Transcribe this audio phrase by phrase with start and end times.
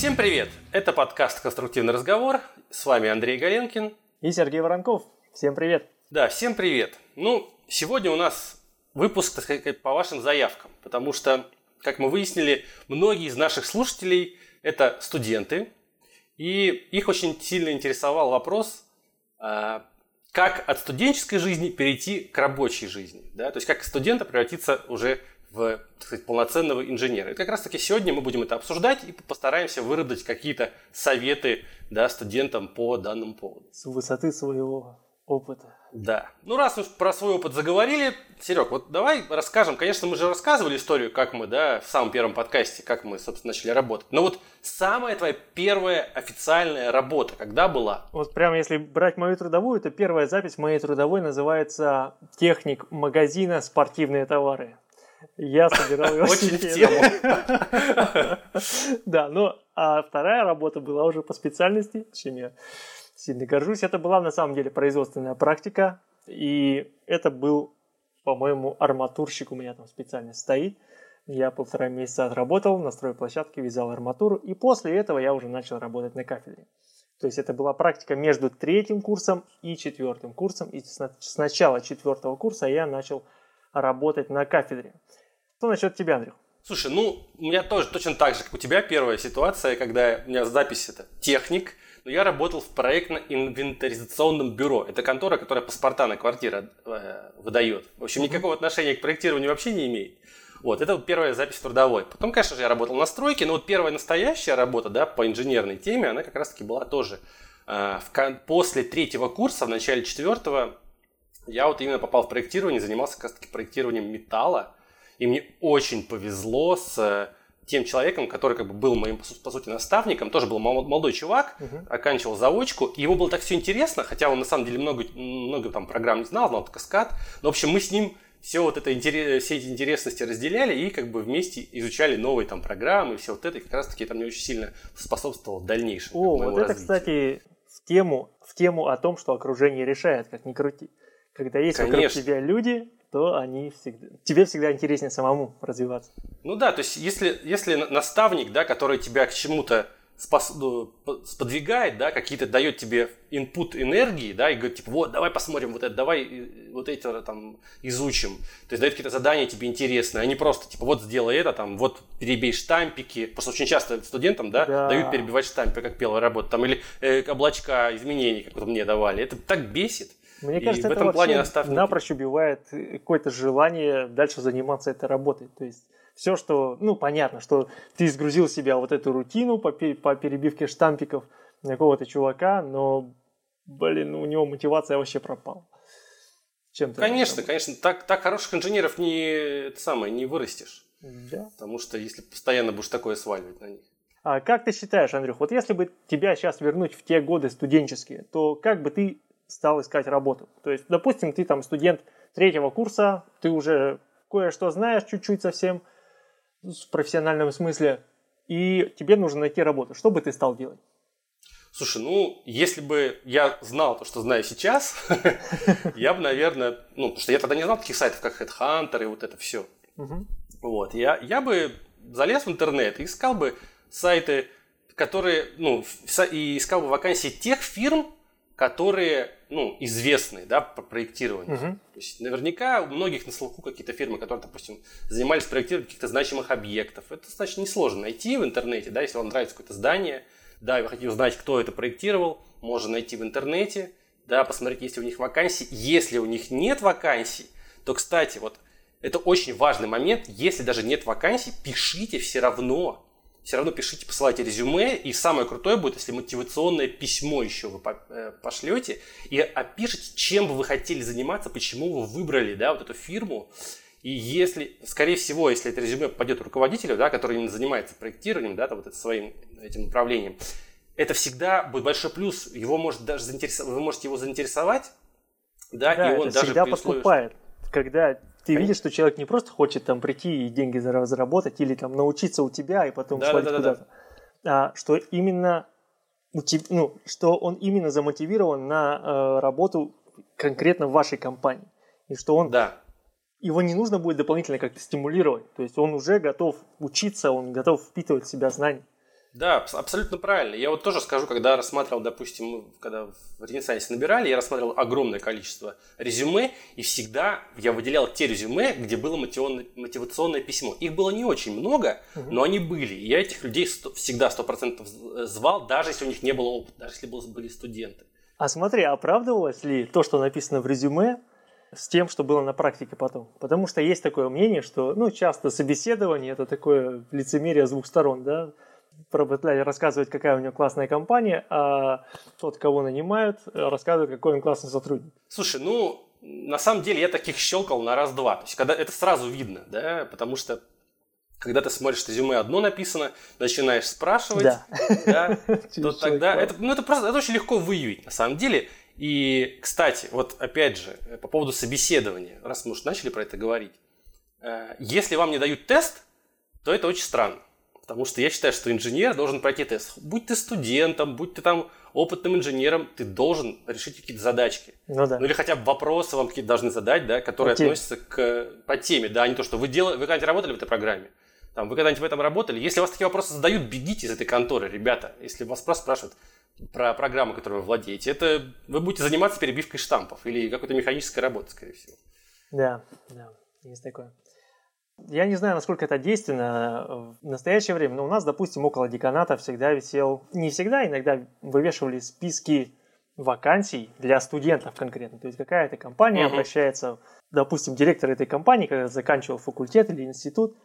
[0.00, 0.48] Всем привет!
[0.72, 2.40] Это подкаст «Конструктивный разговор».
[2.70, 3.94] С вами Андрей Галенкин.
[4.22, 5.02] И Сергей Воронков.
[5.34, 5.90] Всем привет!
[6.08, 6.98] Да, всем привет!
[7.16, 8.62] Ну, сегодня у нас
[8.94, 11.50] выпуск, так сказать, по вашим заявкам, потому что,
[11.82, 15.68] как мы выяснили, многие из наших слушателей– это студенты,
[16.38, 18.86] и их очень сильно интересовал вопрос,
[19.38, 19.84] а,
[20.32, 23.30] как от студенческой жизни перейти к рабочей жизни.
[23.34, 23.50] Да?
[23.50, 27.32] То есть как студента превратиться уже в так сказать, полноценного инженера.
[27.32, 32.08] И как раз таки сегодня мы будем это обсуждать и постараемся выработать какие-то советы да,
[32.08, 33.66] студентам по данному поводу.
[33.72, 35.74] С высоты своего опыта.
[35.92, 36.28] Да.
[36.42, 39.76] Ну, раз уж про свой опыт заговорили, Серег, вот давай расскажем.
[39.76, 43.50] Конечно, мы же рассказывали историю, как мы, да, в самом первом подкасте, как мы, собственно,
[43.50, 44.06] начали работать.
[44.10, 48.06] Но вот самая твоя первая официальная работа, когда была?
[48.12, 54.26] Вот прямо если брать мою трудовую, то первая запись моей трудовой называется «Техник магазина спортивные
[54.26, 54.76] товары».
[55.36, 56.66] Я собирал велосипеды.
[56.66, 58.38] Очень тему.
[59.06, 62.52] Да, ну, а вторая работа была уже по специальности, чем я
[63.14, 63.82] сильно горжусь.
[63.82, 67.74] Это была на самом деле производственная практика, и это был,
[68.24, 70.78] по-моему, арматурщик у меня там специально стоит.
[71.26, 76.14] Я полтора месяца отработал на стройплощадке, вязал арматуру, и после этого я уже начал работать
[76.14, 76.66] на кафедре.
[77.20, 80.70] То есть это была практика между третьим курсом и четвертым курсом.
[80.70, 83.39] И с начала четвертого курса я начал работать
[83.72, 84.94] на кафедре.
[85.58, 86.34] Что насчет тебя, Андрюх?
[86.62, 90.28] Слушай, ну, у меня тоже точно так же, как у тебя, первая ситуация, когда у
[90.28, 94.84] меня запись это техник, но я работал в проектно-инвентаризационном бюро.
[94.88, 97.86] Это контора, которая паспорта на квартиры э, выдает.
[97.98, 100.18] В общем, никакого отношения к проектированию вообще не имеет.
[100.62, 102.04] Вот, это вот первая запись трудовой.
[102.04, 105.76] Потом, конечно же, я работал на стройке, но вот первая настоящая работа, да, по инженерной
[105.76, 107.20] теме, она как раз-таки была тоже
[107.66, 110.78] э, в, после третьего курса, в начале четвертого,
[111.46, 114.74] я вот именно попал в проектирование, занимался как раз-таки проектированием металла,
[115.18, 117.28] и мне очень повезло с э,
[117.66, 121.86] тем человеком, который как бы был моим, по сути, наставником, тоже был молодой чувак, uh-huh.
[121.88, 125.70] оканчивал заочку, и ему было так все интересно, хотя он на самом деле много, много
[125.70, 127.12] там программ не знал, знал только скат,
[127.42, 131.10] но, в общем, мы с ним все вот это, все эти интересности разделяли и как
[131.10, 134.26] бы вместе изучали новые там программы, все вот это, и как раз таки это мне
[134.26, 136.16] очень сильно способствовало в дальнейшем.
[136.16, 136.76] О, вот это, развитию.
[136.76, 140.90] кстати, в тему, в тему о том, что окружение решает, как ни крути.
[141.32, 141.96] Когда есть Конечно.
[141.96, 146.12] вокруг тебя люди, то они всегда, тебе всегда интереснее самому развиваться.
[146.44, 149.88] Ну да, то есть если, если наставник, да, который тебя к чему-то
[150.20, 150.92] спос, ну,
[151.24, 155.82] сподвигает, да, какие-то дает тебе input энергии, да, и говорит, типа, вот, давай посмотрим вот
[155.82, 158.36] это, давай вот это там изучим.
[158.68, 161.78] То есть дает какие-то задания тебе интересные, а не просто, типа, вот сделай это, там,
[161.78, 163.26] вот перебей штампики.
[163.26, 164.88] Просто очень часто студентам, да, да.
[164.88, 169.22] дают перебивать штампы, как первая работа, там, или э, облачка изменений, как вот мне давали.
[169.22, 170.10] Это так бесит.
[170.42, 171.74] Мне кажется, и это в этом плане наставники...
[171.74, 175.48] напрочь убивает какое-то желание дальше заниматься этой работой.
[175.58, 175.84] То есть
[176.14, 181.24] все, что, ну, понятно, что ты изгрузил себя вот эту рутину по, по перебивке штампиков
[181.62, 183.10] какого-то чувака, но,
[183.66, 185.64] блин, у него мотивация вообще пропала.
[186.72, 187.74] Чем конечно, конечно.
[187.74, 190.86] Так, так хороших инженеров не, это самое, не вырастешь.
[191.00, 191.48] Да.
[191.52, 193.80] Потому что если постоянно будешь такое сваливать на них.
[194.22, 198.24] А как ты считаешь, Андрюх, вот если бы тебя сейчас вернуть в те годы студенческие,
[198.30, 199.18] то как бы ты
[199.50, 200.48] стал искать работу.
[200.62, 202.00] То есть, допустим, ты там студент
[202.34, 203.98] третьего курса, ты уже
[204.30, 205.82] кое-что знаешь чуть-чуть совсем
[206.62, 208.02] в профессиональном смысле,
[208.46, 209.94] и тебе нужно найти работу.
[209.94, 210.78] Что бы ты стал делать?
[211.72, 214.96] Слушай, ну, если бы я знал то, что знаю сейчас,
[215.94, 219.06] я бы, наверное, ну, потому что я тогда не знал таких сайтов, как Headhunter и
[219.06, 219.66] вот это все.
[220.62, 221.72] Вот, я, я бы
[222.12, 223.56] залез в интернет и искал бы
[223.88, 224.48] сайты,
[224.94, 225.84] которые, ну,
[226.32, 228.12] и искал бы вакансии тех фирм,
[228.56, 231.56] которые ну, известные да, по проектированию.
[231.56, 231.64] Угу.
[231.66, 234.78] То есть наверняка у многих на слуху какие-то фирмы, которые, допустим,
[235.08, 237.10] занимались проектированием каких-то значимых объектов.
[237.10, 240.24] Это достаточно несложно найти в интернете, да, если вам нравится какое-то здание,
[240.60, 243.92] да, и вы хотите узнать, кто это проектировал, можно найти в интернете,
[244.26, 245.66] да, посмотреть, есть ли у них вакансии.
[245.70, 247.46] Если у них нет вакансий,
[247.84, 248.56] то, кстати, вот
[249.00, 253.04] это очень важный момент, если даже нет вакансий, пишите все равно
[253.42, 258.32] все равно пишите, посылайте резюме, и самое крутое будет, если мотивационное письмо еще вы э,
[258.42, 263.50] пошлете, и опишите, чем бы вы хотели заниматься, почему вы выбрали, да, вот эту фирму,
[264.02, 268.66] и если, скорее всего, если это резюме попадет руководителю, да, который именно занимается проектированием, да,
[268.68, 270.36] вот это своим этим направлением,
[270.96, 274.92] это всегда будет большой плюс, его может даже заинтересовать, вы можете его заинтересовать,
[275.72, 277.32] да, да и он это даже всегда подкупает,
[277.70, 281.92] когда ты видишь, что человек не просто хочет там прийти и деньги заработать или там
[281.92, 283.86] научиться у тебя и потом да, свалить да, да, куда-то,
[284.42, 284.64] да.
[284.66, 285.66] а что именно
[286.32, 289.94] ну, что он именно замотивирован на э, работу
[290.36, 291.68] конкретно в вашей компании.
[292.08, 292.80] И что он да.
[293.40, 295.52] его не нужно будет дополнительно как-то стимулировать.
[295.54, 298.86] То есть он уже готов учиться, он готов впитывать в себя знания.
[299.32, 300.56] Да, абсолютно правильно.
[300.56, 305.76] Я вот тоже скажу, когда рассматривал, допустим, когда в Ренессансе набирали, я рассматривал огромное количество
[305.98, 310.76] резюме, и всегда я выделял те резюме, где было мотивационное письмо.
[310.80, 312.94] Их было не очень много, но они были.
[312.94, 316.80] И я этих людей всегда сто процентов звал, даже если у них не было опыта,
[316.80, 318.04] даже если были студенты.
[318.36, 321.20] А смотри, оправдывалось ли то, что написано в резюме,
[321.72, 323.28] с тем, что было на практике потом.
[323.38, 328.24] Потому что есть такое мнение, что ну, часто собеседование– это такое лицемерие с двух сторон.
[328.24, 328.52] Да?
[329.12, 332.04] Работодатель рассказывает, какая у него классная компания, а
[332.38, 335.12] тот, кого нанимают, рассказывает, какой он классный сотрудник.
[335.28, 338.36] Слушай, ну, на самом деле я таких щелкал на раз-два.
[338.36, 340.60] То есть, когда это сразу видно, да, потому что
[341.38, 344.66] когда ты смотришь резюме одно написано, начинаешь спрашивать, да.
[345.06, 345.38] Да,
[345.74, 348.68] то тогда это, ну, это просто это очень легко выявить на самом деле.
[348.96, 353.72] И, кстати, вот опять же, по поводу собеседования, раз мы уже начали про это говорить,
[354.42, 356.02] э, если вам не дают тест,
[356.62, 357.38] то это очень странно.
[357.82, 359.98] Потому что я считаю, что инженер должен пройти тест.
[359.98, 364.74] Будь ты студентом, будь ты там опытным инженером, ты должен решить какие-то задачки.
[364.86, 365.18] Ну, да.
[365.18, 368.76] ну или хотя бы вопросы вам какие-то должны задать, да, которые по относятся к, по
[368.76, 371.10] теме, да, а не то, что вы, делали, вы когда-нибудь работали в этой программе,
[371.54, 372.60] там, вы когда-нибудь в этом работали.
[372.60, 375.14] Если вас такие вопросы задают, бегите из этой конторы, ребята.
[375.20, 376.14] Если вас просто спрашивают,
[376.72, 381.50] про программу, которой вы владеете, это вы будете заниматься перебивкой штампов или какой-то механической работой,
[381.50, 381.94] скорее всего.
[382.50, 383.30] Да, да,
[383.62, 384.12] есть такое.
[385.08, 389.36] Я не знаю, насколько это действенно в настоящее время, но у нас, допустим, около деканата
[389.36, 392.74] всегда висел, не всегда, иногда вывешивали списки
[393.16, 395.18] вакансий для студентов конкретно.
[395.18, 396.32] То есть какая-то компания uh-huh.
[396.32, 396.98] обращается,
[397.30, 400.56] допустим, директор этой компании, когда заканчивал факультет или институт,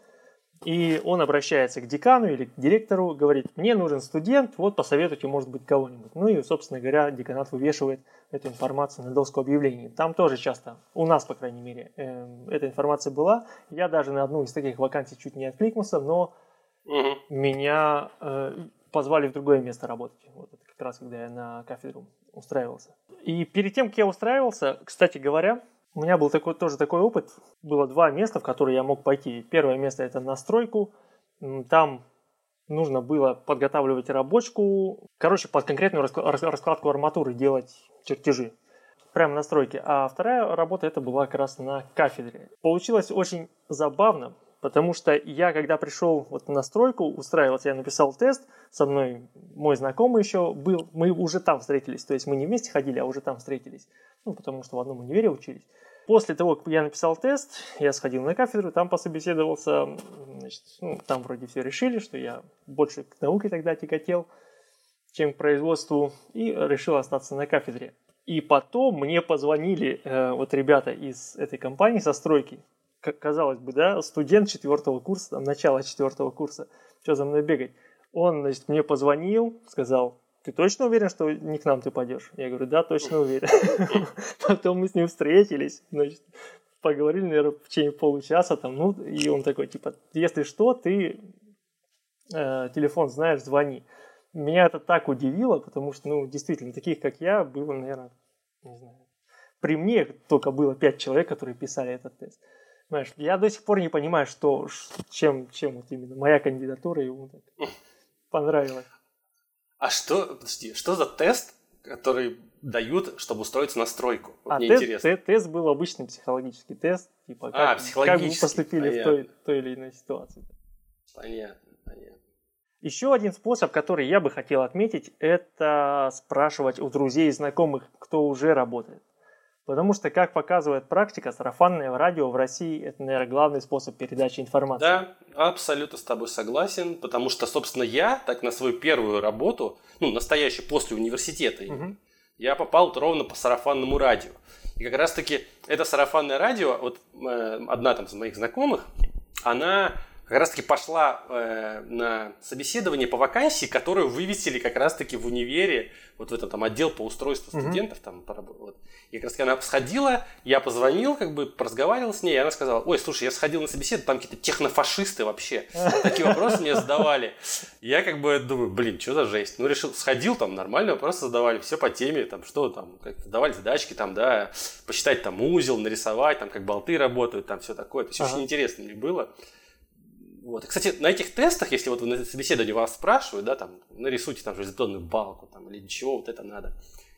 [0.64, 5.50] и он обращается к декану или к директору, говорит, мне нужен студент, вот посоветуйте, может
[5.50, 6.16] быть, кого-нибудь.
[6.16, 8.00] Ну и, собственно говоря, деканат вывешивает
[8.32, 9.90] эту информацию на доску объявлений.
[9.90, 13.46] Там тоже часто, у нас, по крайней мере, э, эта информация была.
[13.70, 16.34] Я даже на одну из таких вакансий чуть не откликнулся, но
[16.86, 17.18] угу.
[17.30, 20.20] меня э, позвали в другое место работать.
[20.34, 22.96] Вот это как раз, когда я на кафедру устраивался.
[23.24, 25.62] И перед тем, как я устраивался, кстати говоря,
[25.96, 27.30] у меня был такой, тоже такой опыт.
[27.64, 29.42] Было два места, в которые я мог пойти.
[29.50, 30.94] Первое место это на стройку.
[31.70, 32.04] Там
[32.68, 35.10] нужно было подготавливать рабочку.
[35.18, 38.52] Короче, под конкретную раскладку арматуры делать чертежи.
[39.14, 39.82] Прямо на стройке.
[39.86, 42.50] А вторая работа это была как раз на кафедре.
[42.62, 48.46] Получилось очень забавно, потому что я, когда пришел вот на стройку устраиваться, я написал тест,
[48.70, 52.72] со мной мой знакомый еще был, мы уже там встретились, то есть мы не вместе
[52.72, 53.88] ходили, а уже там встретились,
[54.26, 55.66] ну, потому что в одном универе учились.
[56.08, 59.98] После того, как я написал тест, я сходил на кафедру, там пособеседовался,
[60.40, 64.28] значит, ну, там вроде все решили, что я больше к науке тогда тяготел,
[65.14, 67.94] чем к производству, и решил остаться на кафедре.
[68.28, 72.60] И потом мне позвонили э, вот ребята из этой компании со стройки,
[73.00, 76.68] как казалось бы, да, студент четвертого курса, там, начало четвертого курса,
[77.02, 77.72] что за мной бегать.
[78.14, 82.32] Он, значит, мне позвонил, сказал, ты точно уверен, что не к нам ты пойдешь?
[82.38, 83.50] Я говорю, да, точно уверен.
[84.48, 86.22] Потом мы с ним встретились, значит,
[86.82, 91.20] поговорили, наверное, в течение получаса там, ну, и он такой, типа, если что, ты
[92.32, 93.84] э, телефон знаешь, звони.
[94.34, 98.12] Меня это так удивило, потому что, ну, действительно, таких, как я, было, наверное,
[98.62, 98.98] не знаю,
[99.62, 102.40] при мне только было пять человек, которые писали этот тест.
[102.90, 104.68] Знаешь, я до сих пор не понимаю, что,
[105.10, 107.42] чем, чем вот именно моя кандидатура ему так
[108.30, 108.86] понравилась.
[109.86, 114.32] А что, подожди, что за тест, который дают, чтобы устроиться на стройку?
[114.44, 115.18] Вот а, мне тест, интересно.
[115.18, 119.00] тест был обычный психологический тест, типа как, а, как вы поступили понятно.
[119.00, 120.44] в той, той или иной ситуации.
[121.14, 122.18] Понятно, понятно.
[122.82, 128.28] Еще один способ, который я бы хотел отметить, это спрашивать у друзей и знакомых, кто
[128.28, 129.04] уже работает.
[129.66, 134.86] Потому что, как показывает практика, сарафанное радио в России– это, наверное, главный способ передачи информации.
[134.86, 140.12] Да, абсолютно с тобой согласен, потому что, собственно, я так на свою первую работу, ну,
[140.12, 141.96] настоящую, после университета, угу.
[142.38, 144.32] я попал ровно по сарафанному радио.
[144.78, 148.86] И как раз-таки это сарафанное радио, вот э, одна там из моих знакомых,
[149.44, 149.94] она
[150.28, 156.32] как раз-таки пошла э, на собеседование по вакансии, которую вывесили как раз-таки в универе, вот
[156.32, 158.26] в этом там отдел по устройству студентов, mm-hmm.
[158.26, 158.76] там, вот.
[159.12, 162.82] И как раз она сходила, я позвонил, как бы разговаривал с ней, и она сказала,
[162.82, 165.68] ой, слушай, я сходил на собеседование, там какие-то технофашисты вообще,
[166.02, 167.34] такие вопросы мне задавали.
[167.82, 169.60] Я как бы думаю, блин, что за жесть?
[169.60, 173.54] Ну, решил, сходил, там нормальные вопросы задавали, все по теме, там, что там, как давали
[173.54, 174.52] задачки, там, да,
[174.88, 178.06] посчитать там узел, нарисовать, там, как болты работают, там, все такое.
[178.06, 179.30] То есть, очень интересно мне было.
[180.46, 180.64] Вот.
[180.64, 184.44] И, кстати, на этих тестах, если вот вы на собеседовании вас спрашивают, да, там, нарисуйте
[184.44, 186.72] там железобетонную балку, там, или ничего, вот это надо.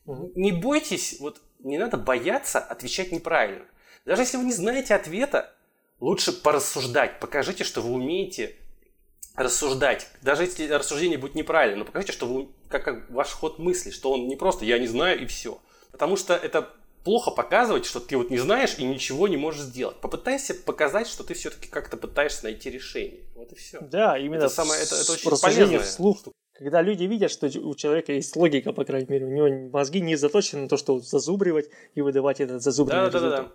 [0.06, 0.32] Угу.
[0.36, 3.66] Не бойтесь, вот не надо бояться отвечать неправильно.
[4.06, 5.54] Даже если вы не знаете ответа,
[6.00, 8.56] лучше порассуждать, покажите, что вы умеете
[9.36, 10.08] рассуждать.
[10.22, 14.14] Даже если рассуждение будет неправильно, но покажите, что вы, как, как ваш ход мысли, что
[14.14, 15.60] он не просто «я не знаю» и все.
[15.92, 16.74] Потому что это
[17.08, 19.96] плохо показывать, что ты вот не знаешь и ничего не можешь сделать.
[20.02, 23.22] Попытайся показать, что ты все-таки как-то пытаешься найти решение.
[23.34, 23.80] Вот и все.
[23.80, 25.80] Да, именно это, самое, это, это очень полезно.
[25.80, 26.18] вслух.
[26.52, 30.18] Когда люди видят, что у человека есть логика, по крайней мере, у него мозги не
[30.18, 33.32] заточены на то, что зазубривать и выдавать этот зазубренный да, результат.
[33.32, 33.54] Да, да,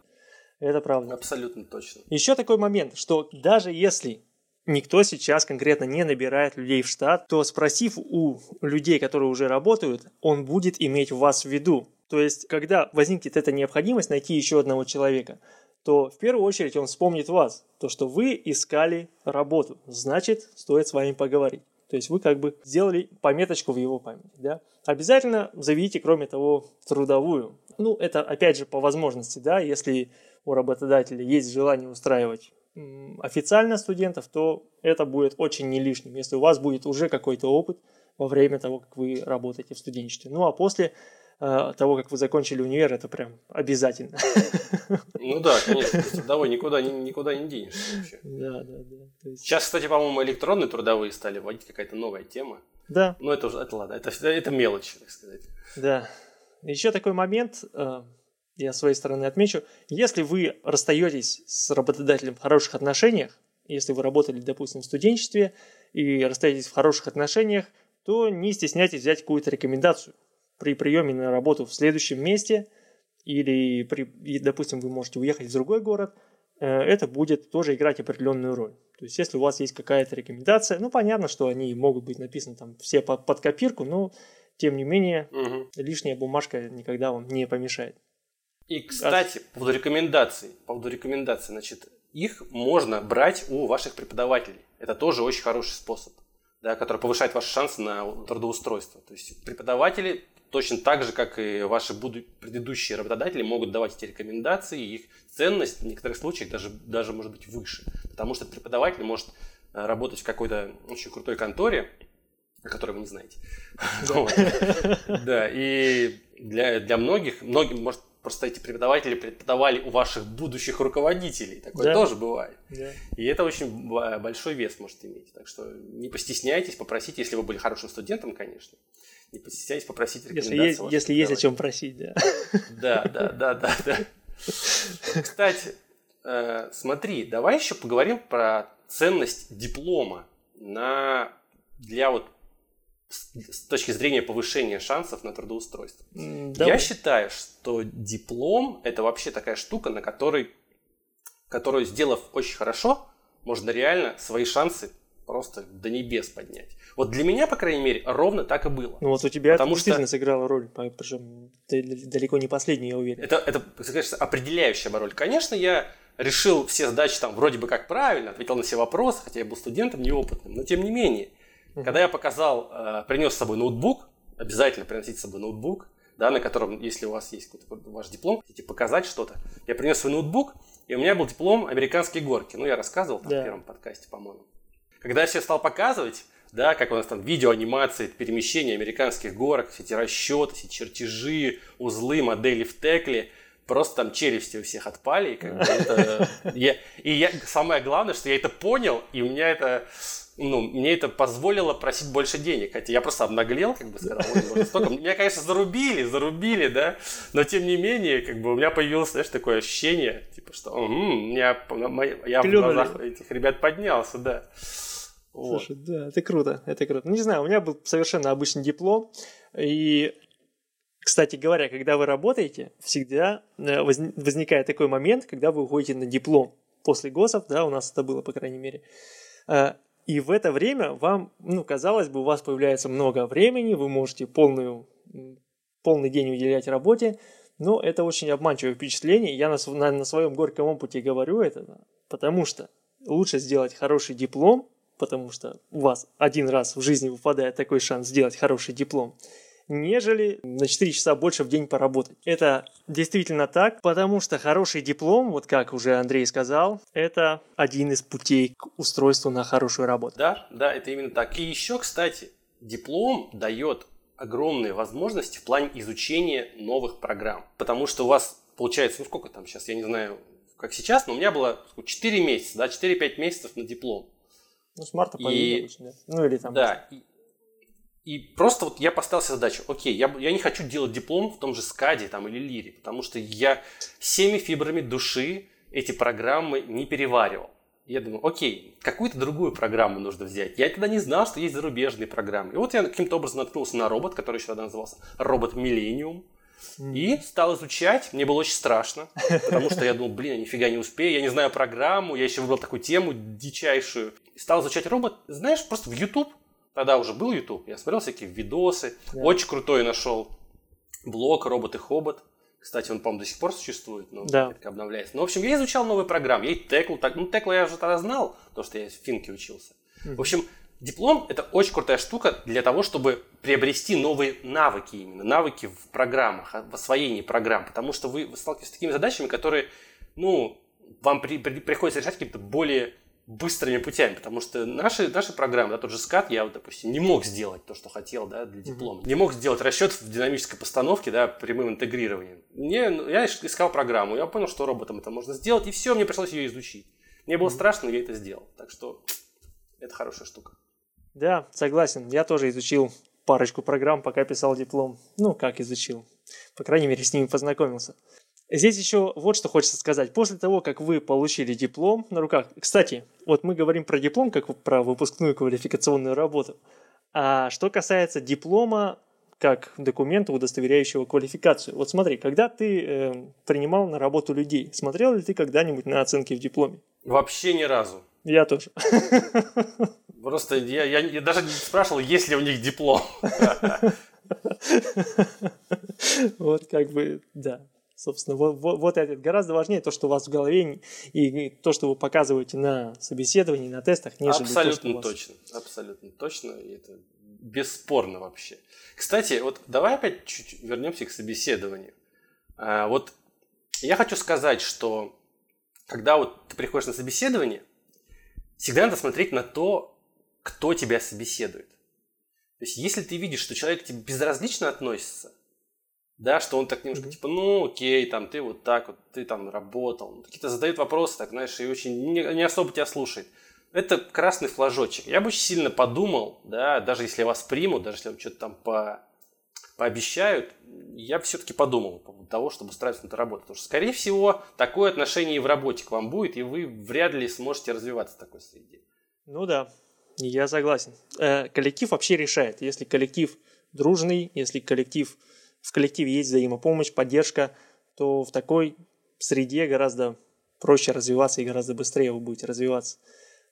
[0.61, 0.69] да.
[0.69, 1.15] Это правда.
[1.15, 2.01] Абсолютно точно.
[2.09, 4.23] Еще такой момент, что даже если
[4.65, 10.07] никто сейчас конкретно не набирает людей в штат, то спросив у людей, которые уже работают,
[10.23, 11.89] он будет иметь вас в виду.
[12.13, 15.39] То есть, когда возникнет эта необходимость найти еще одного человека,
[15.83, 20.93] то в первую очередь он вспомнит вас, то, что вы искали работу, значит, стоит с
[20.93, 21.63] вами поговорить.
[21.89, 24.29] То есть вы как бы сделали пометочку в его памяти.
[24.37, 24.61] Да?
[24.85, 27.59] Обязательно заведите, кроме того, трудовую.
[27.79, 30.11] Ну, это опять же по возможности, да, если
[30.45, 32.53] у работодателя есть желание устраивать
[33.21, 37.79] официально студентов, то это будет очень не лишним, если у вас будет уже какой-то опыт
[38.19, 40.31] во время того, как вы работаете в студенчестве.
[40.31, 40.93] Ну а после
[41.39, 44.19] того, как вы закончили универ, это прям обязательно.
[45.25, 48.19] Ну да, конечно, трудовой никуда, никуда не денешься вообще.
[48.25, 48.97] Да, да, да.
[49.23, 49.43] Есть...
[49.43, 52.61] Сейчас, кстати, по-моему, электронные трудовые стали вводить какая-то новая тема.
[52.89, 53.17] Да.
[53.21, 55.43] Ну это уже, это ладно, это, это мелочи, так сказать.
[55.77, 56.09] Да.
[56.63, 58.03] Еще такой момент, э,
[58.57, 59.63] я с своей стороны отмечу.
[59.89, 65.55] Если вы расстаетесь с работодателем в хороших отношениях, если вы работали, допустим, в студенчестве
[65.93, 67.67] и расстаетесь в хороших отношениях,
[68.05, 70.15] то не стесняйтесь взять какую-то рекомендацию
[70.63, 72.69] при приеме на работу в следующем месте,
[73.25, 74.05] или, при,
[74.39, 76.15] допустим, вы можете уехать в другой город,
[76.61, 78.71] э, это будет тоже играть определенную роль.
[78.97, 82.55] То есть, если у вас есть какая-то рекомендация, ну, понятно, что они могут быть написаны
[82.55, 84.13] там все под, под копирку, но,
[84.57, 85.69] тем не менее, угу.
[85.75, 87.97] лишняя бумажка никогда вам не помешает.
[88.69, 94.61] И, кстати, по поводу рекомендаций, по поводу рекомендаций, значит, их можно брать у ваших преподавателей.
[94.79, 96.13] Это тоже очень хороший способ,
[96.61, 99.01] да, который повышает ваши шансы на трудоустройство.
[99.01, 104.05] То есть преподаватели точно так же, как и ваши буду- предыдущие работодатели могут давать эти
[104.05, 107.85] рекомендации, и их ценность в некоторых случаях даже, даже может быть выше.
[108.11, 109.29] Потому что преподаватель может
[109.73, 111.91] э, работать в какой-то очень крутой конторе,
[112.63, 113.39] о которой вы не знаете.
[115.25, 121.61] Да, и для, для многих, многим, может, просто эти преподаватели преподавали у ваших будущих руководителей.
[121.61, 121.95] Такое да.
[121.95, 122.57] тоже бывает.
[122.71, 122.91] Да.
[123.17, 125.33] И это очень большой вес может иметь.
[125.33, 128.79] Так что не постесняйтесь, попросите, если вы были хорошим студентом, конечно
[129.33, 130.57] не постесняйтесь попросить рекомендации.
[130.57, 132.15] Если, есть, если есть о чем просить, да.
[132.71, 133.99] Да, да, да, да, да.
[135.23, 135.75] Кстати,
[136.25, 140.27] э, смотри, давай еще поговорим про ценность диплома
[140.57, 141.33] на,
[141.79, 142.27] для вот
[143.13, 146.07] с точки зрения повышения шансов на трудоустройство.
[146.15, 146.75] Давай.
[146.75, 150.51] Я считаю, что диплом это вообще такая штука, на которой,
[151.49, 153.07] которую сделав очень хорошо,
[153.45, 154.91] можно реально свои шансы
[155.27, 156.77] просто до небес поднять.
[156.97, 158.99] Вот для меня, по крайней мере, ровно так и было.
[159.01, 160.17] Ну вот у тебя Потому это действительно что...
[160.17, 163.23] сыграла роль, причем далеко не последний, я уверен.
[163.23, 165.13] Это, это, конечно, определяющая роль.
[165.13, 169.41] Конечно, я решил все задачи там вроде бы как правильно, ответил на все вопросы, хотя
[169.41, 171.31] я был студентом неопытным, но тем не менее,
[171.75, 171.85] uh-huh.
[171.85, 175.89] когда я показал, э, принес с собой ноутбук, обязательно приносить с собой ноутбук,
[176.19, 179.35] да, на котором, если у вас есть какой-то ваш диплом, хотите показать что-то,
[179.67, 180.55] я принес свой ноутбук,
[180.89, 182.57] и у меня был диплом «Американские горки».
[182.57, 183.41] Ну, я рассказывал там, да.
[183.41, 184.45] в первом подкасте, по-моему.
[184.99, 189.83] Когда я все стал показывать, да, как у нас там видеоанимации, перемещения американских горок, все
[189.83, 193.31] эти расчеты, все чертежи, узлы, модели в текле,
[193.67, 195.33] просто там челюсти у всех отпали.
[195.33, 199.31] И, как бы это, я, и я, самое главное, что я это понял, и у
[199.31, 199.87] меня это,
[200.43, 202.73] ну, мне это позволило просить больше денег.
[202.73, 204.21] Хотя я просто обнаглел, как бы сказал,
[204.55, 204.91] ой, столько.
[204.91, 206.97] Меня, конечно, зарубили, зарубили, да,
[207.33, 210.93] но тем не менее, как бы у меня появилось, знаешь, такое ощущение, типа, что угу,
[210.93, 211.57] меня,
[212.27, 214.51] я в глазах этих ребят поднялся, да.
[215.33, 215.63] Вот.
[215.63, 217.09] Слушай, да, это круто, это круто.
[217.09, 219.11] Ну, не знаю, у меня был совершенно обычный диплом,
[219.57, 220.13] и,
[220.99, 226.55] кстати говоря, когда вы работаете, всегда э, возникает такой момент, когда вы уходите на диплом
[226.85, 228.83] после ГОСов, да, у нас это было, по крайней мере,
[229.49, 229.75] э,
[230.07, 234.27] и в это время вам, ну, казалось бы, у вас появляется много времени, вы можете
[234.27, 234.87] полную,
[235.83, 237.19] полный день уделять работе,
[237.59, 239.37] но это очень обманчивое впечатление.
[239.37, 242.69] Я на, на, на своем горьком опыте говорю это, потому что
[243.07, 244.69] лучше сделать хороший диплом,
[244.99, 249.15] потому что у вас один раз в жизни выпадает такой шанс сделать хороший диплом,
[249.69, 252.17] нежели на 4 часа больше в день поработать.
[252.25, 258.03] Это действительно так, потому что хороший диплом, вот как уже Андрей сказал, это один из
[258.03, 260.17] путей к устройству на хорошую работу.
[260.19, 261.39] Да, да, это именно так.
[261.39, 267.45] И еще, кстати, диплом дает огромные возможности в плане изучения новых программ.
[267.59, 270.19] Потому что у вас получается, ну сколько там сейчас, я не знаю,
[270.57, 274.09] как сейчас, но у меня было 4 месяца, да, 4-5 месяцев на диплом.
[274.77, 275.69] Ну, с марта по и...
[275.79, 275.91] да.
[276.07, 276.55] Ну, или там...
[276.55, 277.03] Да, и,
[278.05, 281.39] и просто вот я поставил себе задачу, окей, я, я не хочу делать диплом в
[281.39, 283.63] том же скаде там, или лире, потому что я
[283.99, 287.51] всеми фибрами души эти программы не переваривал.
[287.87, 290.59] Я думаю, окей, какую-то другую программу нужно взять.
[290.59, 292.55] Я тогда не знал, что есть зарубежные программы.
[292.55, 296.25] И вот я каким-то образом наткнулся на робот, который еще тогда назывался робот Millennium.
[296.79, 298.13] И стал изучать.
[298.13, 299.09] Мне было очень страшно,
[299.45, 302.41] потому что я думал, блин, я нифига не успею, я не знаю программу, я еще
[302.41, 304.15] выбрал такую тему дичайшую.
[304.37, 306.29] Стал изучать робот, знаешь, просто в YouTube.
[306.75, 308.97] Тогда уже был YouTube, я смотрел всякие видосы.
[309.13, 309.23] Да.
[309.23, 310.31] Очень крутой нашел
[311.05, 312.23] блог «Робот и Хобот».
[312.59, 314.55] Кстати, он, по-моему, до сих пор существует, но да.
[314.65, 315.17] обновляется.
[315.17, 316.47] Ну, в общем, я изучал новые программы.
[316.47, 319.33] Я и Текл, так, ну, Текла я уже тогда знал, потому что я в Финке
[319.33, 319.75] учился.
[320.05, 320.15] Mm-hmm.
[320.15, 320.45] В общем,
[320.79, 326.55] диплом– это очень крутая штука для того, чтобы приобрести новые навыки именно, навыки в программах,
[326.71, 329.69] в освоении программ, потому что вы сталкиваетесь с такими задачами, которые,
[330.15, 330.63] ну,
[331.01, 332.95] вам при, при, приходится решать каким-то более
[333.27, 337.01] быстрыми путями, потому что наши, наши программы, да, тот же скат, я, вот, допустим, не
[337.01, 339.01] мог сделать то, что хотел, да, для диплома.
[339.01, 339.09] Mm-hmm.
[339.09, 342.43] Не мог сделать расчет в динамической постановке, да, прямым интегрированием.
[342.51, 346.05] Мне, ну, я искал программу, я понял, что роботом это можно сделать, и все, мне
[346.05, 346.87] пришлось ее изучить.
[347.27, 347.55] Мне было mm-hmm.
[347.55, 348.49] страшно, но я это сделал.
[348.57, 349.05] Так что
[349.79, 350.57] это хорошая штука.
[351.15, 352.09] Да, согласен.
[352.09, 352.91] Я тоже изучил
[353.25, 354.99] парочку программ, пока писал диплом.
[355.19, 356.07] Ну, как изучил.
[356.57, 357.95] По крайней мере, с ними познакомился.
[358.55, 360.13] Здесь еще вот что хочется сказать.
[360.13, 364.55] После того, как вы получили диплом на руках, кстати, вот мы говорим про диплом как
[364.59, 366.59] про выпускную квалификационную работу.
[367.15, 368.99] А что касается диплома
[369.39, 371.77] как документа, удостоверяющего квалификацию.
[371.77, 376.35] Вот смотри, когда ты э, принимал на работу людей, смотрел ли ты когда-нибудь на оценки
[376.35, 376.79] в дипломе?
[377.05, 378.03] Вообще ни разу.
[378.23, 378.71] Я тоже.
[380.23, 383.01] Просто я, я, я даже не спрашивал, есть ли у них диплом.
[386.39, 387.61] Вот как бы, да.
[388.03, 390.81] Собственно, вот, вот, вот это гораздо важнее то, что у вас в голове
[391.13, 395.07] и то, что вы показываете на собеседовании, на тестах, нежели Абсолютно то, вас...
[395.07, 398.59] точно, абсолютно точно, и это бесспорно вообще.
[398.97, 401.95] Кстати, вот давай опять чуть вернемся к собеседованию.
[402.57, 403.13] А, вот
[403.83, 405.17] я хочу сказать, что
[405.87, 407.63] когда вот ты приходишь на собеседование,
[408.57, 409.97] всегда надо смотреть на то,
[410.43, 411.69] кто тебя собеседует.
[412.59, 415.33] То есть, если ты видишь, что человек к тебе безразлично относится,
[416.23, 417.13] да, что он так немножко, mm-hmm.
[417.13, 421.31] типа, ну, окей, там, ты вот так вот, ты там работал, какие-то задают вопросы, так,
[421.31, 423.27] знаешь, и очень не, не особо тебя слушает.
[423.73, 425.09] Это красный флажочек.
[425.09, 428.55] Я бы очень сильно подумал, да, даже если вас примут, даже если вам что-то там
[428.55, 429.03] по,
[429.77, 430.53] пообещают,
[430.95, 433.41] я все-таки подумал по поводу того, чтобы устраиваться на эту работу.
[433.43, 437.15] Потому что, скорее всего, такое отношение и в работе к вам будет, и вы вряд
[437.15, 438.83] ли сможете развиваться в такой среде.
[439.27, 439.73] Ну да,
[440.19, 440.95] я согласен.
[441.19, 442.63] Э, коллектив вообще решает.
[442.63, 443.37] Если коллектив
[443.73, 445.17] дружный, если коллектив
[445.63, 447.53] в коллективе есть взаимопомощь, поддержка,
[447.95, 448.77] то в такой
[449.19, 450.17] среде гораздо
[450.61, 452.99] проще развиваться и гораздо быстрее вы будете развиваться.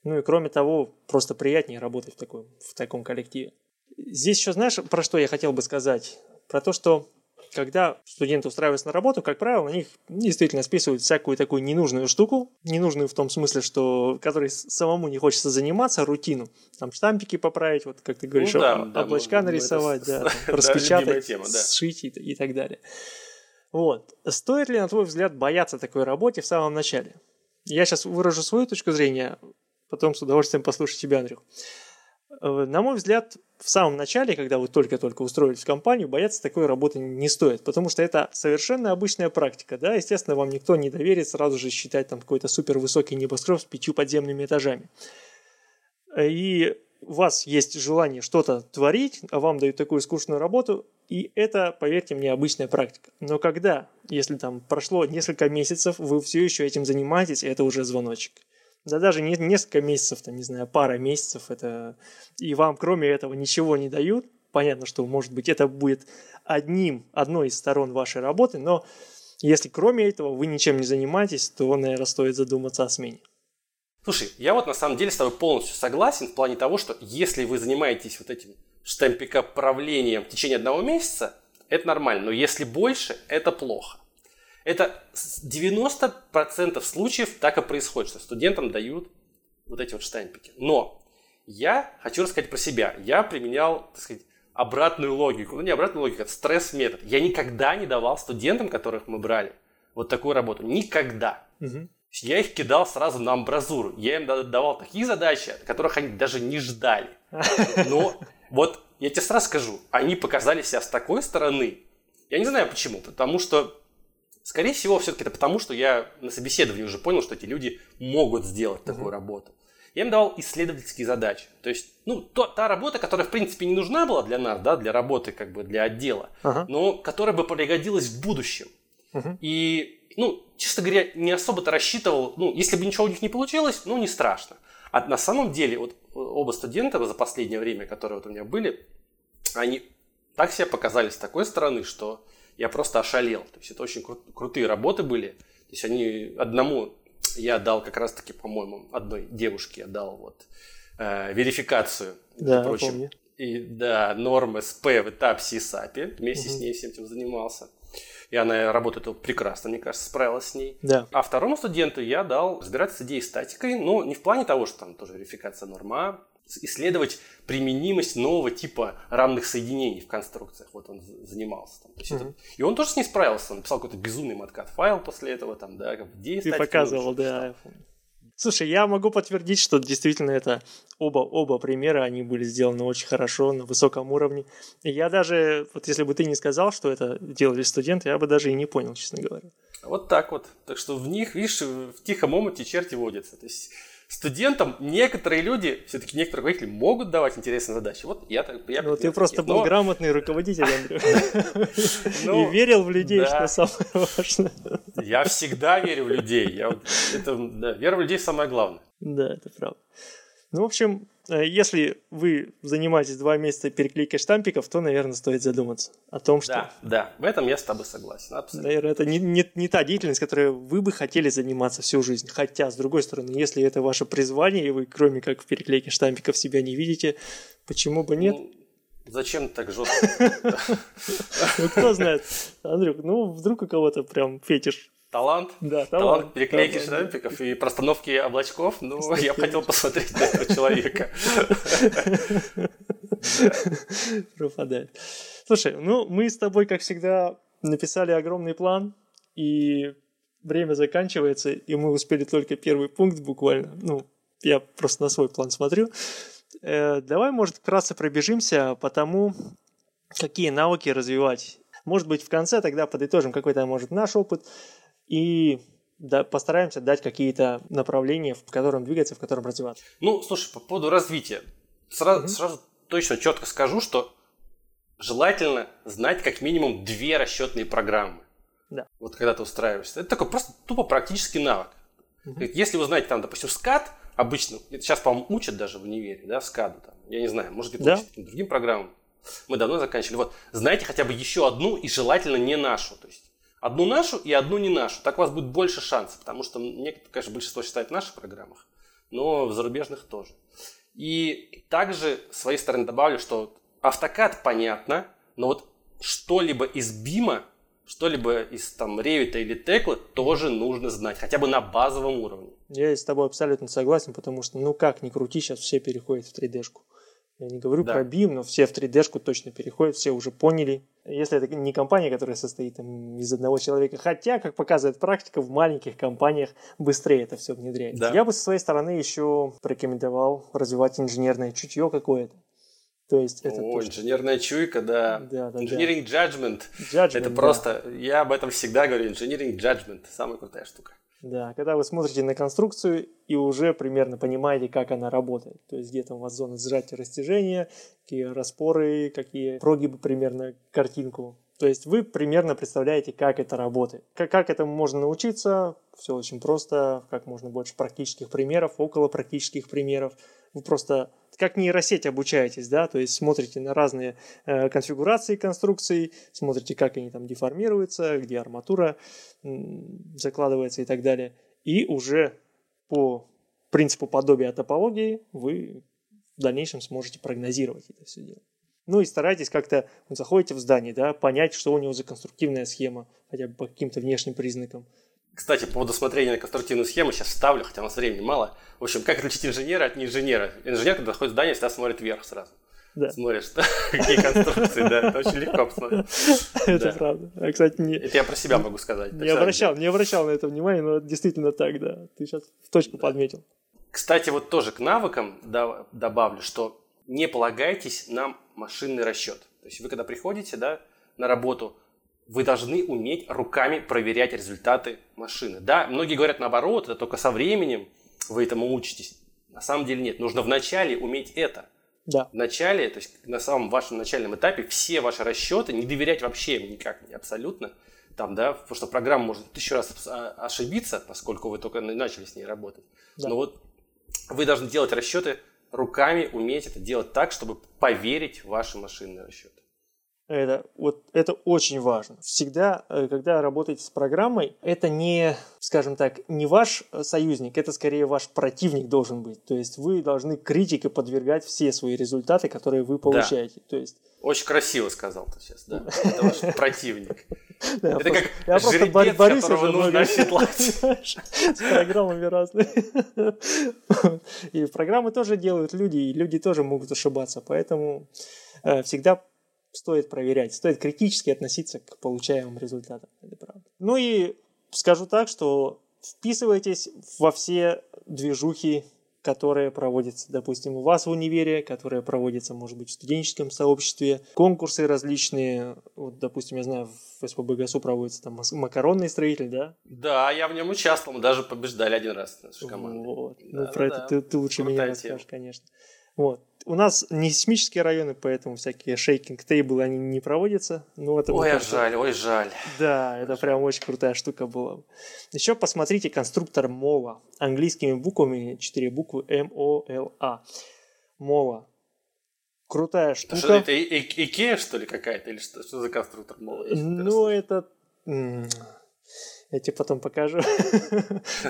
[0.04, 3.52] Ну и кроме того, просто приятнее работать в, такой, в таком коллективе.
[3.96, 6.18] Здесь еще знаешь, про что я хотел бы сказать?
[6.48, 7.08] Про то, что
[7.54, 12.52] когда студенты устраиваются на работу, как правило, на них действительно списывают всякую такую ненужную штуку,
[12.64, 16.48] ненужную в том смысле, что которой самому не хочется заниматься, рутину.
[16.78, 20.24] Там штампики поправить, вот как ты говоришь, ну, да, облачка да, нарисовать, это...
[20.24, 21.58] да, там, распечатать, тема, да.
[21.62, 22.80] сшить и, и так далее.
[23.72, 24.14] Вот.
[24.26, 27.20] Стоит ли, на твой взгляд, бояться такой работе в самом начале?
[27.64, 29.38] Я сейчас выражу свою точку зрения,
[29.88, 31.42] потом с удовольствием послушаю тебя, Андрюх.
[32.40, 36.66] Э, на мой взгляд, в самом начале, когда вы только-только устроились в компанию, бояться такой
[36.66, 41.28] работы не стоит, потому что это совершенно обычная практика, да, естественно, вам никто не доверит
[41.28, 44.88] сразу же считать там какой-то супер высокий небоскреб с пятью подземными этажами.
[46.18, 51.76] И у вас есть желание что-то творить, а вам дают такую скучную работу, и это,
[51.78, 53.10] поверьте мне, обычная практика.
[53.20, 58.32] Но когда, если там прошло несколько месяцев, вы все еще этим занимаетесь, это уже звоночек
[58.84, 61.96] да даже не, несколько месяцев, там, не знаю, пара месяцев, это,
[62.38, 66.06] и вам кроме этого ничего не дают, понятно, что, может быть, это будет
[66.44, 68.84] одним, одной из сторон вашей работы, но
[69.42, 73.20] если кроме этого вы ничем не занимаетесь, то, наверное, стоит задуматься о смене.
[74.02, 77.44] Слушай, я вот на самом деле с тобой полностью согласен в плане того, что если
[77.44, 81.36] вы занимаетесь вот этим штампикоправлением в течение одного месяца,
[81.68, 83.98] это нормально, но если больше, это плохо.
[84.64, 89.08] Это 90% случаев так и происходит, что студентам дают
[89.66, 90.52] вот эти вот штампики.
[90.56, 91.02] Но
[91.46, 92.94] я хочу рассказать про себя.
[92.98, 95.56] Я применял, так сказать, обратную логику.
[95.56, 97.00] Ну, не обратную логику, это стресс-метод.
[97.04, 99.52] Я никогда не давал студентам, которых мы брали,
[99.94, 100.62] вот такую работу.
[100.62, 101.46] Никогда.
[101.60, 101.88] Угу.
[102.22, 103.94] Я их кидал сразу на амбразуру.
[103.96, 107.08] Я им давал такие задачи, которых они даже не ждали.
[107.88, 108.20] Но
[108.50, 111.78] вот я тебе сразу скажу, они показали себя с такой стороны.
[112.28, 113.79] Я не знаю почему, потому что
[114.42, 118.44] Скорее всего, все-таки это потому, что я на собеседовании уже понял, что эти люди могут
[118.44, 119.10] сделать такую mm-hmm.
[119.10, 119.52] работу.
[119.94, 121.46] я им давал исследовательские задачи.
[121.62, 124.76] То есть, ну, то, та работа, которая, в принципе, не нужна была для нас, да,
[124.76, 126.64] для работы, как бы, для отдела, ага.
[126.68, 128.68] но которая бы пригодилась в будущем.
[129.12, 129.38] Угу.
[129.40, 133.82] И, ну, честно говоря, не особо-то рассчитывал, ну, если бы ничего у них не получилось,
[133.84, 134.56] ну, не страшно.
[134.90, 138.86] А на самом деле, вот оба студента за последнее время, которые вот у меня были,
[139.54, 139.82] они
[140.34, 142.24] так себя показали с такой стороны, что
[142.60, 143.40] я просто ошалел.
[143.40, 145.28] То есть это очень кру- крутые работы были.
[145.28, 146.92] То есть они одному
[147.36, 150.44] я дал как раз-таки, по-моему, одной девушке я дал вот
[150.98, 152.88] э, верификацию, да, прочим.
[152.88, 153.10] Помню.
[153.38, 156.16] И да, нормы СП в этапе СИСАПе.
[156.18, 156.56] Вместе угу.
[156.58, 157.70] с ней всем этим занимался.
[158.28, 160.78] И она работает прекрасно, мне кажется, справилась с ней.
[160.82, 161.08] Да.
[161.12, 164.80] А второму студенту я дал разбираться с идеей статикой, но не в плане того, что
[164.80, 166.20] там тоже верификация норма,
[166.62, 170.70] исследовать применимость нового типа равных соединений в конструкциях.
[170.72, 171.82] Вот он занимался.
[171.82, 171.92] Там.
[171.92, 172.16] mm-hmm.
[172.16, 172.34] это...
[172.56, 173.52] И он тоже с ней справился.
[173.52, 177.54] Он написал какой-то безумный маткат файл после этого, там, да, как идеи Ты показывал, да.
[178.40, 180.62] Слушай, я могу подтвердить, что действительно это
[180.98, 184.46] оба, оба примера, они были сделаны очень хорошо, на высоком уровне.
[184.82, 188.26] И я даже, вот если бы ты не сказал, что это делали студенты, я бы
[188.26, 189.50] даже и не понял, честно говоря.
[189.82, 190.46] Вот так вот.
[190.64, 193.36] Так что в них, видишь, в тихом омуте черти водятся.
[193.36, 193.72] То есть
[194.10, 198.06] студентам некоторые люди, все-таки некоторые руководители могут давать интересные задачи.
[198.06, 201.00] Вот я так я Ну, ты просто был грамотный руководитель, Андрей.
[202.24, 204.52] Ну, И верил в людей, что самое важное.
[204.96, 206.46] Я всегда верю в людей.
[206.48, 208.80] Вера в людей самое главное.
[208.98, 209.78] Да, это правда.
[210.52, 215.92] Ну, в общем, э, если вы занимаетесь два месяца переклейкой штампиков, то, наверное, стоит задуматься
[216.10, 216.52] о том, что...
[216.52, 218.68] Да, да, в этом я с тобой согласен, абсолютно.
[218.68, 222.26] Наверное, это не, не, не та деятельность, которой вы бы хотели заниматься всю жизнь.
[222.28, 226.36] Хотя, с другой стороны, если это ваше призвание, и вы, кроме как в переклейке штампиков,
[226.36, 227.14] себя не видите,
[227.64, 228.34] почему бы нет?
[228.34, 228.50] Ну,
[229.06, 230.32] зачем так жестко?
[231.58, 232.24] Ну, кто знает.
[232.64, 237.10] Андрюк, ну, вдруг у кого-то прям фетиш талант, да, талант, талант переклейки талант.
[237.10, 238.80] штампиков и простановки облачков.
[238.80, 241.10] Ну, я бы хотел посмотреть на этого человека.
[244.36, 244.96] Пропадает.
[245.46, 248.94] Слушай, ну мы с тобой, как всегда, написали огромный план,
[249.34, 249.94] и
[250.42, 253.76] время заканчивается, и мы успели только первый пункт буквально.
[253.82, 254.06] Ну,
[254.42, 255.90] я просто на свой план смотрю.
[256.62, 259.34] Э, давай, может, вкратце пробежимся по тому,
[260.08, 261.58] какие навыки развивать.
[261.84, 264.44] Может быть, в конце тогда подытожим какой-то, может, наш опыт,
[265.10, 265.60] и
[265.98, 269.84] да, постараемся дать какие-то направления, в котором двигаться, в котором развиваться.
[270.00, 271.42] Ну, слушай, по поводу развития.
[271.90, 272.28] Сразу, mm-hmm.
[272.28, 274.14] сразу точно четко скажу, что
[274.98, 278.22] желательно знать как минимум две расчетные программы.
[278.70, 278.86] Да.
[279.00, 280.00] Вот когда ты устраиваешься.
[280.00, 281.68] Это такой просто тупо практический навык.
[282.24, 282.52] Mm-hmm.
[282.54, 286.80] Если вы знаете, там, допустим, скат, обычно, сейчас, по-моему, учат даже в универе, да, скаду,
[286.80, 287.94] там, я не знаю, может быть, да?
[287.94, 288.94] учат другим программам.
[289.48, 290.16] Мы давно заканчивали.
[290.16, 292.96] Вот, знаете хотя бы еще одну и желательно не нашу.
[292.96, 293.29] То есть
[293.60, 295.02] Одну нашу и одну не нашу.
[295.02, 298.66] Так у вас будет больше шансов, потому что некоторые, конечно, большинство считает в наших программах,
[299.10, 300.32] но в зарубежных тоже.
[300.94, 305.68] И также с своей стороны добавлю, что автокад понятно, но вот
[306.00, 307.44] что-либо из бима,
[307.86, 312.50] что-либо из там Revit или Tekla тоже нужно знать, хотя бы на базовом уровне.
[312.68, 316.32] Я с тобой абсолютно согласен, потому что, ну как ни крути, сейчас все переходят в
[316.32, 316.82] 3D-шку.
[317.40, 317.94] Я не говорю да.
[317.94, 320.84] про BIM, но все в 3D-шку точно переходят, все уже поняли.
[321.06, 325.48] Если это не компания, которая состоит там, из одного человека, хотя, как показывает практика, в
[325.50, 328.10] маленьких компаниях быстрее это все внедряется.
[328.10, 328.14] Да.
[328.14, 332.36] Я бы со своей стороны еще порекомендовал развивать инженерное чутье какое-то.
[333.08, 335.18] То есть это О, то, инженерная чуйка, да.
[335.18, 336.26] да, да engineering да.
[336.26, 336.62] judgment.
[336.92, 337.18] judgment.
[337.18, 337.90] Это просто, да.
[337.90, 340.92] я об этом всегда говорю, engineering judgment, самая крутая штука.
[341.22, 345.60] Да, когда вы смотрите на конструкцию и уже примерно понимаете, как она работает.
[345.66, 347.68] То есть где там у вас зона сжатия растяжения,
[348.02, 351.36] какие распоры, какие прогибы примерно картинку.
[351.58, 354.02] То есть вы примерно представляете, как это работает.
[354.14, 355.76] Как, как этому можно научиться?
[355.94, 360.14] Все очень просто, как можно больше практических примеров, около практических примеров.
[360.52, 366.74] Вы просто как нейросеть обучаетесь, да, то есть смотрите на разные э, конфигурации конструкций, смотрите,
[366.74, 368.96] как они там деформируются, где арматура
[370.16, 371.34] закладывается и так далее.
[371.64, 372.38] И уже
[372.88, 373.26] по
[373.70, 375.82] принципу подобия топологии вы
[376.36, 378.42] в дальнейшем сможете прогнозировать это все дело.
[378.86, 382.64] Ну и старайтесь как-то, вот заходите в здание, да, понять, что у него за конструктивная
[382.64, 384.84] схема, хотя бы по каким-то внешним признакам.
[385.34, 388.56] Кстати, по поводу смотрения на конструктивную схему сейчас вставлю, хотя у нас времени мало.
[388.78, 390.52] В общем, как отличить инженера от неинженера?
[390.64, 392.52] Инженер, когда заходит в здание, всегда смотрит вверх сразу.
[392.94, 393.10] Да.
[393.10, 393.50] Смотришь,
[393.90, 396.06] какие конструкции, да, это очень легко посмотреть.
[396.66, 397.30] Это правда.
[397.36, 397.96] А, кстати, не...
[397.96, 399.12] Это я про себя могу сказать.
[399.12, 402.06] Не обращал, не обращал на это внимания, но действительно так, да.
[402.16, 403.44] Ты сейчас в точку подметил.
[403.90, 405.38] Кстати, вот тоже к навыкам
[405.92, 409.38] добавлю, что не полагайтесь на машинный расчет.
[409.60, 410.80] То есть вы когда приходите, да,
[411.16, 411.76] на работу,
[412.30, 415.58] вы должны уметь руками проверять результаты машины.
[415.58, 417.88] Да, многие говорят наоборот, это только со временем
[418.28, 419.18] вы этому учитесь.
[419.48, 420.20] На самом деле нет.
[420.20, 421.68] Нужно вначале уметь это.
[422.06, 422.28] Да.
[422.32, 426.62] В начале, то есть на самом вашем начальном этапе все ваши расчеты не доверять вообще
[426.68, 427.72] никак, абсолютно.
[428.16, 432.36] Там, да, потому что программа может тысячу раз а, ошибиться, поскольку вы только начали с
[432.36, 432.84] ней работать.
[433.16, 433.28] Да.
[433.28, 433.60] Но вот
[434.28, 435.38] вы должны делать расчеты
[435.72, 439.59] руками, уметь это делать так, чтобы поверить в ваши машинные расчеты.
[440.30, 442.16] Это, вот, это очень важно.
[442.20, 448.06] Всегда, э, когда работаете с программой, это не, скажем так, не ваш союзник, это скорее
[448.06, 449.44] ваш противник должен быть.
[449.44, 453.54] То есть вы должны критике подвергать все свои результаты, которые вы получаете.
[453.56, 453.62] Да.
[453.70, 453.96] То есть...
[454.22, 455.84] Очень красиво сказал ты сейчас, да.
[456.04, 457.26] Это ваш противник.
[457.82, 462.68] Это как я просто борюсь уже нужно с программами разные.
[464.52, 467.40] И программы тоже делают люди, и люди тоже могут ошибаться.
[467.40, 468.06] Поэтому
[468.62, 469.24] э, всегда
[469.72, 473.08] стоит проверять, стоит критически относиться к получаемым результатам.
[473.22, 473.62] Это правда.
[473.78, 474.36] Ну и
[474.70, 478.84] скажу так, что вписывайтесь во все движухи,
[479.22, 484.86] которые проводятся, допустим, у вас в универе, которые проводятся, может быть, в студенческом сообществе, конкурсы
[484.86, 486.88] различные, вот, допустим, я знаю,
[487.20, 489.76] в СПБГСУ проводится там макаронный строитель, да?
[489.84, 493.14] Да, я в нем участвовал, мы даже побеждали один раз нашу команду.
[493.14, 493.38] Вот.
[493.42, 494.06] Да, ну, про да, это.
[494.08, 495.30] Ты, ты лучше Крутая меня расскажешь, тема.
[495.30, 495.66] конечно.
[496.16, 496.42] Вот.
[496.66, 500.84] У нас не сейсмические районы, поэтому всякие шейкинг тейблы они не проводятся.
[500.96, 502.50] Ну, это ой, а жаль, ой, жаль.
[502.78, 504.82] Да, это прям очень крутая штука была.
[505.32, 507.22] Еще посмотрите конструктор Мола.
[507.38, 510.44] Английскими буквами, четыре буквы М-О-Л-А.
[511.18, 511.66] Мола.
[512.66, 513.36] Крутая штука.
[513.36, 515.30] Что это, Икея, что ли, какая-то?
[515.30, 516.66] Или что, что за конструктор Мола?
[516.70, 517.68] Ну, это...
[519.50, 520.38] Я тебе потом покажу.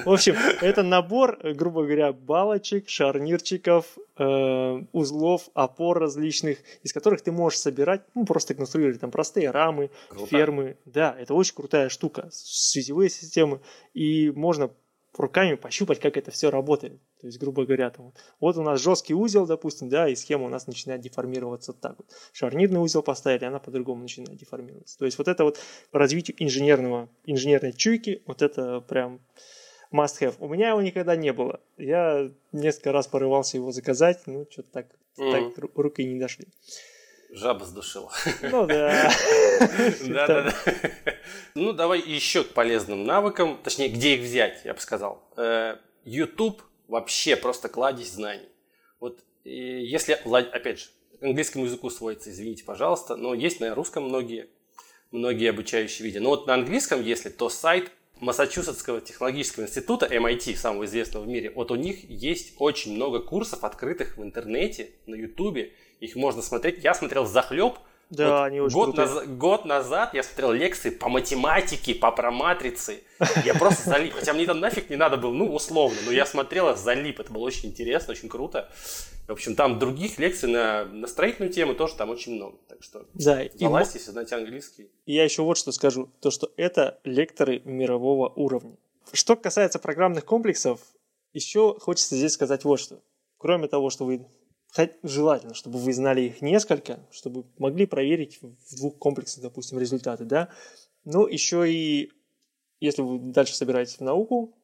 [0.04, 7.30] В общем, это набор, грубо говоря, балочек, шарнирчиков, э, узлов, опор различных, из которых ты
[7.30, 9.90] можешь собирать, ну, просто конструировать там простые рамы,
[10.28, 10.78] фермы.
[10.86, 12.28] Да, это очень крутая штука.
[12.32, 13.60] Связевые системы.
[13.92, 14.70] И можно
[15.16, 17.00] руками пощупать, как это все работает.
[17.20, 20.48] То есть, грубо говоря, там, вот у нас жесткий узел, допустим, да, и схема у
[20.48, 22.06] нас начинает деформироваться так вот.
[22.32, 24.98] Шарнирный узел поставили, она по-другому начинает деформироваться.
[24.98, 25.58] То есть, вот это вот
[25.90, 29.20] по развитию инженерного, инженерной чуйки, вот это прям
[29.92, 30.34] must have.
[30.38, 31.60] У меня его никогда не было.
[31.76, 34.86] Я несколько раз порывался его заказать, ну, что-то так,
[35.18, 35.54] mm-hmm.
[35.54, 36.46] так руки не дошли.
[37.32, 38.12] Жаба сдушила.
[38.42, 39.10] Ну да.
[40.00, 40.54] Да-да-да.
[41.54, 45.22] Ну, давай еще к полезным навыкам, точнее, где их взять, я бы сказал.
[45.36, 48.48] Э, YouTube вообще просто кладезь знаний.
[48.98, 50.86] Вот если, опять же,
[51.20, 54.48] к английскому языку сводится, извините, пожалуйста, но есть на русском многие,
[55.10, 56.20] многие обучающие видео.
[56.22, 57.90] Но вот на английском, если, то сайт
[58.20, 63.64] Массачусетского технологического института, MIT, самого известного в мире, вот у них есть очень много курсов,
[63.64, 66.82] открытых в интернете, на ютубе, их можно смотреть.
[66.82, 67.74] Я смотрел захлеб.
[68.10, 69.24] Да, вот они очень год, наз...
[69.26, 73.04] год назад я смотрел лекции по математике, по проматрице.
[73.44, 74.14] Я просто залип.
[74.14, 75.96] Хотя мне там нафиг не надо было, ну, условно.
[76.04, 77.20] Но я смотрел, залип.
[77.20, 78.68] Это было очень интересно, очень круто.
[79.28, 82.58] В общем, там других лекций на, на строительную тему тоже там очень много.
[82.68, 84.90] Так что да, залазьте, если знаете английский.
[85.06, 86.10] Я еще вот что скажу.
[86.20, 88.76] То, что это лекторы мирового уровня.
[89.12, 90.80] Что касается программных комплексов,
[91.32, 93.00] еще хочется здесь сказать вот что.
[93.38, 94.26] Кроме того, что вы
[95.02, 100.48] желательно, чтобы вы знали их несколько, чтобы могли проверить в двух комплексах, допустим, результаты, да.
[101.04, 102.10] Но еще и,
[102.80, 104.54] если вы дальше собираетесь в науку,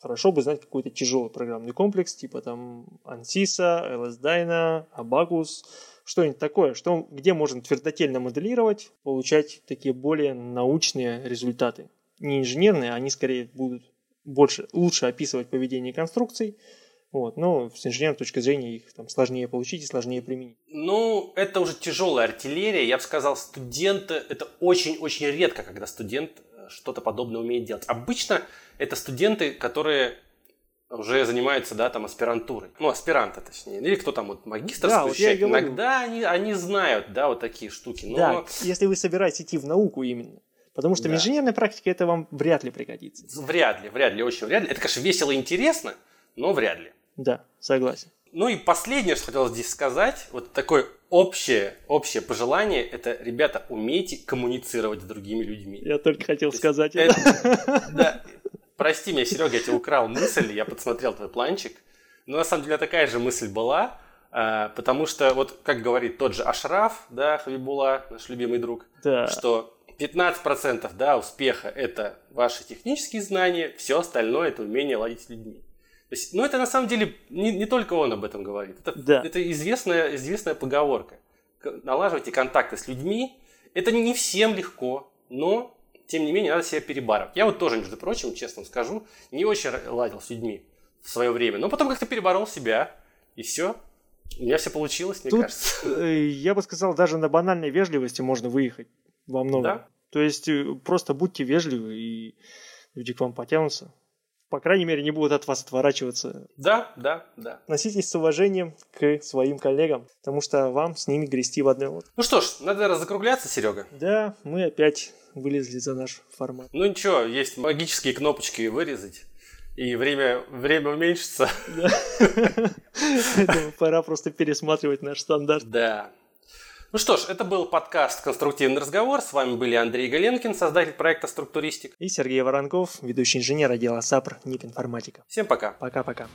[0.00, 5.64] хорошо бы знать какой-то тяжелый программный комплекс, типа там ANSYS, LSDyna, Abacus,
[6.04, 11.90] что-нибудь такое, что, где можно твердотельно моделировать, получать такие более научные результаты.
[12.20, 13.82] Не инженерные, они скорее будут
[14.24, 16.56] больше, лучше описывать поведение конструкций,
[17.20, 17.36] вот.
[17.36, 20.56] Но с инженерной точки зрения их там сложнее получить и сложнее применить.
[20.68, 22.84] Ну, это уже тяжелая артиллерия.
[22.84, 27.84] Я бы сказал, студенты, это очень-очень редко, когда студент э, что-то подобное умеет делать.
[27.86, 28.42] Обычно
[28.78, 30.16] это студенты, которые
[30.90, 32.70] уже занимаются, да, там, аспирантурой.
[32.78, 33.80] Ну, аспиранты, точнее.
[33.80, 38.06] Или кто там, вот, магистр да, вот Иногда они, они знают, да, вот такие штуки.
[38.06, 38.16] Но...
[38.16, 40.40] Да, если вы собираетесь идти в науку именно.
[40.74, 41.10] Потому что да.
[41.10, 43.24] в инженерной практике это вам вряд ли пригодится.
[43.40, 44.68] Вряд ли, вряд ли, очень вряд ли.
[44.68, 45.94] Это, конечно, весело и интересно,
[46.36, 46.92] но вряд ли.
[47.16, 48.08] Да, согласен.
[48.32, 54.18] Ну и последнее, что хотел здесь сказать, вот такое общее, общее пожелание, это, ребята, умейте
[54.18, 55.80] коммуницировать с другими людьми.
[55.82, 57.18] Я только хотел То сказать это.
[57.18, 57.84] это.
[57.92, 58.22] Да,
[58.76, 61.76] прости меня, Серега, я тебе украл мысль, я подсмотрел твой планчик,
[62.26, 63.98] но на самом деле такая же мысль была,
[64.30, 69.28] а, потому что, вот как говорит тот же Ашраф, да, Хабибула, наш любимый друг, да.
[69.28, 75.62] что 15% да, успеха– это ваши технические знания, все остальное– это умение ладить с людьми.
[76.10, 78.78] Есть, ну, это на самом деле не, не только он об этом говорит.
[78.80, 79.22] Это, да.
[79.24, 81.16] это известная, известная поговорка.
[81.82, 83.36] Налаживайте контакты с людьми.
[83.74, 87.36] Это не всем легко, но, тем не менее, надо себя перебарывать.
[87.36, 90.62] Я вот тоже, между прочим, честно скажу, не очень ладил с людьми
[91.02, 91.58] в свое время.
[91.58, 92.94] Но потом как-то переборол себя,
[93.34, 93.76] и все.
[94.38, 95.88] У меня все получилось, мне Тут, кажется.
[96.02, 98.88] э, я бы сказал, даже на банальной вежливости можно выехать
[99.26, 99.62] во многом.
[99.62, 99.88] Да?
[100.10, 102.34] То есть э, просто будьте вежливы, и
[102.94, 103.92] люди к вам потянутся.
[104.48, 106.46] По крайней мере, не будут от вас отворачиваться.
[106.56, 107.60] Да, да, да.
[107.64, 112.10] Относитесь с уважением к своим коллегам, потому что вам с ними грести в одной лодке.
[112.16, 113.86] Ну что ж, надо наверное, закругляться, Серега.
[113.90, 116.68] Да, мы опять вылезли за наш формат.
[116.72, 119.24] Ну ничего, есть магические кнопочки вырезать.
[119.76, 121.50] И время, время уменьшится.
[123.78, 125.68] Пора просто пересматривать наш стандарт.
[125.68, 126.10] Да.
[126.92, 129.20] Ну что ж, это был подкаст «Конструктивный разговор».
[129.20, 131.96] С вами были Андрей Галенкин, создатель проекта «Структуристик».
[131.98, 135.24] И Сергей Воронков, ведущий инженер отдела САПР НИП Информатика.
[135.26, 135.72] Всем пока.
[135.72, 136.28] Пока-пока.